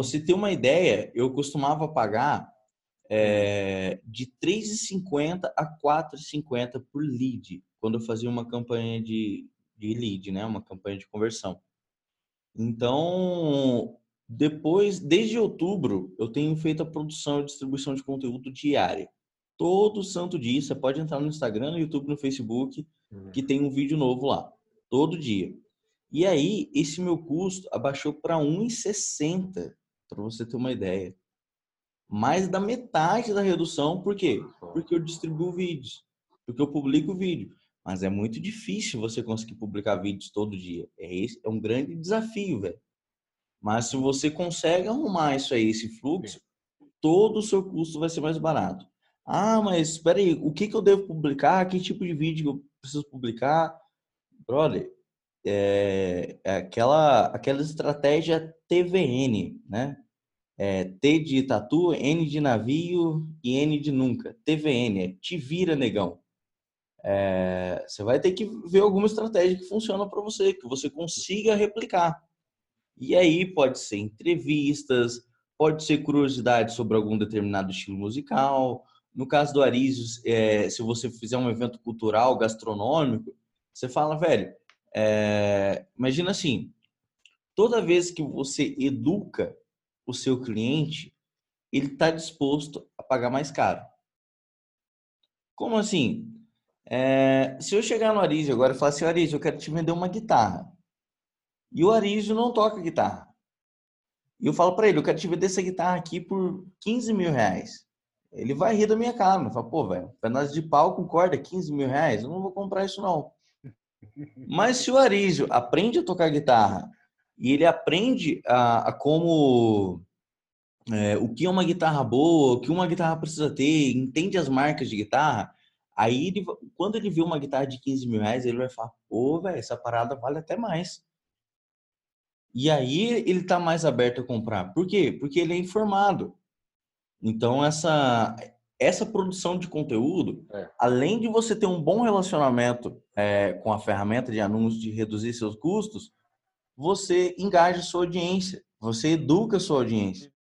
você 0.00 0.20
ter 0.20 0.32
uma 0.32 0.52
ideia, 0.52 1.10
eu 1.14 1.32
costumava 1.32 1.88
pagar 1.88 2.52
é, 3.10 4.00
de 4.04 4.32
3,50 4.42 5.50
a 5.56 5.78
4,50 5.78 6.84
por 6.92 7.02
lead, 7.02 7.62
quando 7.80 7.98
eu 7.98 8.00
fazia 8.00 8.30
uma 8.30 8.46
campanha 8.46 9.02
de, 9.02 9.48
de 9.76 9.94
lead, 9.94 10.30
né? 10.30 10.44
Uma 10.46 10.62
campanha 10.62 10.98
de 10.98 11.08
conversão. 11.08 11.60
Então, 12.56 13.96
depois, 14.28 15.00
desde 15.00 15.38
outubro, 15.38 16.14
eu 16.18 16.28
tenho 16.28 16.54
feito 16.56 16.82
a 16.82 16.86
produção 16.86 17.40
e 17.40 17.44
distribuição 17.44 17.94
de 17.94 18.02
conteúdo 18.02 18.52
diária. 18.52 19.08
Todo 19.56 20.04
santo 20.04 20.38
dia, 20.38 20.60
você 20.60 20.74
pode 20.74 21.00
entrar 21.00 21.18
no 21.18 21.26
Instagram, 21.26 21.72
no 21.72 21.78
YouTube, 21.78 22.08
no 22.08 22.16
Facebook, 22.16 22.86
uhum. 23.10 23.30
que 23.30 23.42
tem 23.42 23.60
um 23.60 23.70
vídeo 23.70 23.96
novo 23.96 24.26
lá, 24.26 24.52
todo 24.88 25.18
dia. 25.18 25.52
E 26.12 26.24
aí, 26.24 26.70
esse 26.74 27.00
meu 27.00 27.18
custo 27.18 27.68
abaixou 27.72 28.14
para 28.14 28.36
1,60, 28.36 29.74
para 30.08 30.22
você 30.22 30.44
ter 30.46 30.56
uma 30.56 30.72
ideia. 30.72 31.14
Mais 32.08 32.48
da 32.48 32.58
metade 32.58 33.34
da 33.34 33.42
redução, 33.42 34.00
por 34.00 34.16
quê? 34.16 34.42
Porque 34.60 34.94
eu 34.94 34.98
distribuo 34.98 35.52
vídeos, 35.52 36.04
porque 36.46 36.60
eu 36.60 36.72
publico 36.72 37.14
vídeo. 37.14 37.54
Mas 37.84 38.02
é 38.02 38.08
muito 38.08 38.40
difícil 38.40 39.00
você 39.00 39.22
conseguir 39.22 39.54
publicar 39.54 39.96
vídeos 39.96 40.30
todo 40.30 40.56
dia. 40.56 40.88
É, 40.98 41.14
esse, 41.14 41.40
é 41.44 41.48
um 41.48 41.60
grande 41.60 41.94
desafio, 41.94 42.60
velho. 42.60 42.80
Mas 43.60 43.86
se 43.86 43.96
você 43.96 44.30
consegue 44.30 44.88
arrumar 44.88 45.36
isso 45.36 45.52
aí, 45.52 45.68
esse 45.68 45.98
fluxo, 45.98 46.40
todo 47.00 47.38
o 47.38 47.42
seu 47.42 47.62
custo 47.62 47.98
vai 47.98 48.08
ser 48.08 48.20
mais 48.20 48.38
barato. 48.38 48.86
Ah, 49.24 49.60
mas 49.60 49.90
espera 49.90 50.18
aí, 50.18 50.34
o 50.34 50.52
que, 50.52 50.68
que 50.68 50.74
eu 50.74 50.82
devo 50.82 51.06
publicar? 51.06 51.66
Que 51.66 51.80
tipo 51.80 52.04
de 52.04 52.14
vídeo 52.14 52.48
eu 52.48 52.64
preciso 52.80 53.04
publicar? 53.04 53.78
Brother, 54.46 54.90
é, 55.48 56.38
é 56.44 56.56
aquela, 56.56 57.26
aquela 57.26 57.62
estratégia 57.62 58.54
TVN, 58.68 59.60
né? 59.68 59.96
É, 60.58 60.84
T 60.84 61.20
de 61.20 61.42
tatu, 61.44 61.94
N 61.94 62.26
de 62.26 62.40
navio 62.40 63.26
e 63.42 63.56
N 63.58 63.78
de 63.80 63.92
nunca. 63.92 64.36
TVN, 64.44 65.04
é 65.04 65.12
te 65.20 65.36
vira, 65.36 65.76
negão. 65.76 66.20
É, 67.04 67.84
você 67.86 68.02
vai 68.02 68.20
ter 68.20 68.32
que 68.32 68.44
ver 68.66 68.80
alguma 68.80 69.06
estratégia 69.06 69.56
que 69.56 69.68
funciona 69.68 70.08
para 70.08 70.20
você, 70.20 70.52
que 70.52 70.66
você 70.66 70.90
consiga 70.90 71.54
replicar. 71.54 72.20
E 72.98 73.14
aí 73.14 73.46
pode 73.46 73.78
ser 73.78 73.98
entrevistas, 73.98 75.20
pode 75.56 75.84
ser 75.84 75.98
curiosidade 75.98 76.74
sobre 76.74 76.96
algum 76.96 77.16
determinado 77.16 77.70
estilo 77.70 77.96
musical. 77.96 78.84
No 79.14 79.26
caso 79.26 79.54
do 79.54 79.62
Arísio, 79.62 80.22
é, 80.26 80.68
se 80.68 80.82
você 80.82 81.08
fizer 81.10 81.36
um 81.36 81.48
evento 81.48 81.78
cultural, 81.78 82.36
gastronômico, 82.36 83.34
você 83.72 83.88
fala, 83.88 84.18
velho, 84.18 84.52
é, 84.94 85.86
imagina 85.96 86.30
assim, 86.30 86.72
toda 87.54 87.82
vez 87.82 88.10
que 88.10 88.22
você 88.22 88.74
educa 88.78 89.56
o 90.06 90.14
seu 90.14 90.40
cliente, 90.40 91.14
ele 91.72 91.86
está 91.86 92.10
disposto 92.10 92.88
a 92.96 93.02
pagar 93.02 93.30
mais 93.30 93.50
caro. 93.50 93.84
Como 95.54 95.76
assim? 95.76 96.32
É, 96.86 97.58
se 97.60 97.74
eu 97.74 97.82
chegar 97.82 98.14
no 98.14 98.20
Arísio 98.20 98.54
agora 98.54 98.72
e 98.72 98.78
falar 98.78 98.90
assim, 98.90 99.04
Arísio, 99.04 99.36
eu 99.36 99.40
quero 99.40 99.58
te 99.58 99.70
vender 99.70 99.92
uma 99.92 100.08
guitarra. 100.08 100.72
E 101.70 101.84
o 101.84 101.90
Arísio 101.90 102.34
não 102.34 102.52
toca 102.52 102.80
guitarra. 102.80 103.28
E 104.40 104.46
eu 104.46 104.52
falo 104.52 104.74
para 104.74 104.88
ele, 104.88 104.98
eu 104.98 105.02
quero 105.02 105.18
te 105.18 105.26
vender 105.26 105.46
essa 105.46 105.60
guitarra 105.60 105.96
aqui 105.96 106.20
por 106.20 106.64
15 106.80 107.12
mil 107.12 107.30
reais. 107.30 107.86
Ele 108.32 108.54
vai 108.54 108.74
rir 108.74 108.86
da 108.86 108.96
minha 108.96 109.12
cara. 109.12 109.50
Fala, 109.50 109.68
pô, 109.68 109.88
velho, 109.88 110.12
pedaço 110.20 110.54
de 110.54 110.62
pau 110.62 110.94
com 110.94 111.06
corda, 111.06 111.36
15 111.36 111.72
mil 111.72 111.88
reais? 111.88 112.22
Eu 112.22 112.30
não 112.30 112.40
vou 112.40 112.52
comprar 112.52 112.84
isso 112.84 113.02
não. 113.02 113.32
Mas 114.48 114.78
se 114.78 114.90
o 114.90 114.96
Arísio 114.96 115.46
aprende 115.50 115.98
a 115.98 116.04
tocar 116.04 116.30
guitarra 116.30 116.90
e 117.36 117.52
ele 117.52 117.64
aprende 117.64 118.40
a, 118.46 118.88
a 118.88 118.92
como 118.92 120.02
é, 120.90 121.16
o 121.16 121.32
que 121.32 121.46
é 121.46 121.50
uma 121.50 121.64
guitarra 121.64 122.02
boa, 122.02 122.54
o 122.54 122.60
que 122.60 122.70
uma 122.70 122.86
guitarra 122.86 123.16
precisa 123.16 123.54
ter, 123.54 123.92
entende 123.92 124.38
as 124.38 124.48
marcas 124.48 124.88
de 124.88 124.96
guitarra, 124.96 125.54
Aí, 125.98 126.28
ele, 126.28 126.44
quando 126.76 126.94
ele 126.94 127.10
vê 127.10 127.20
uma 127.20 127.40
guitarra 127.40 127.66
de 127.66 127.80
15 127.80 128.06
mil 128.06 128.20
reais, 128.20 128.46
ele 128.46 128.58
vai 128.58 128.68
falar, 128.68 128.92
pô, 129.08 129.40
velho, 129.40 129.58
essa 129.58 129.76
parada 129.76 130.14
vale 130.14 130.38
até 130.38 130.56
mais. 130.56 131.04
E 132.54 132.70
aí 132.70 133.08
ele 133.28 133.42
tá 133.42 133.58
mais 133.58 133.84
aberto 133.84 134.20
a 134.20 134.24
comprar. 134.24 134.72
Por 134.72 134.86
quê? 134.86 135.10
Porque 135.10 135.40
ele 135.40 135.54
é 135.54 135.56
informado. 135.56 136.38
Então, 137.20 137.64
essa, 137.64 138.36
essa 138.78 139.04
produção 139.04 139.58
de 139.58 139.68
conteúdo, 139.68 140.46
é. 140.52 140.68
além 140.78 141.18
de 141.18 141.28
você 141.28 141.56
ter 141.56 141.66
um 141.66 141.82
bom 141.82 142.02
relacionamento 142.02 143.02
é, 143.16 143.54
com 143.54 143.72
a 143.72 143.78
ferramenta 143.78 144.30
de 144.30 144.40
anúncios, 144.40 144.80
de 144.80 144.90
reduzir 144.90 145.32
seus 145.32 145.56
custos, 145.56 146.12
você 146.76 147.34
engaja 147.38 147.82
sua 147.82 148.02
audiência, 148.04 148.62
você 148.80 149.12
educa 149.12 149.58
sua 149.58 149.78
audiência. 149.78 150.32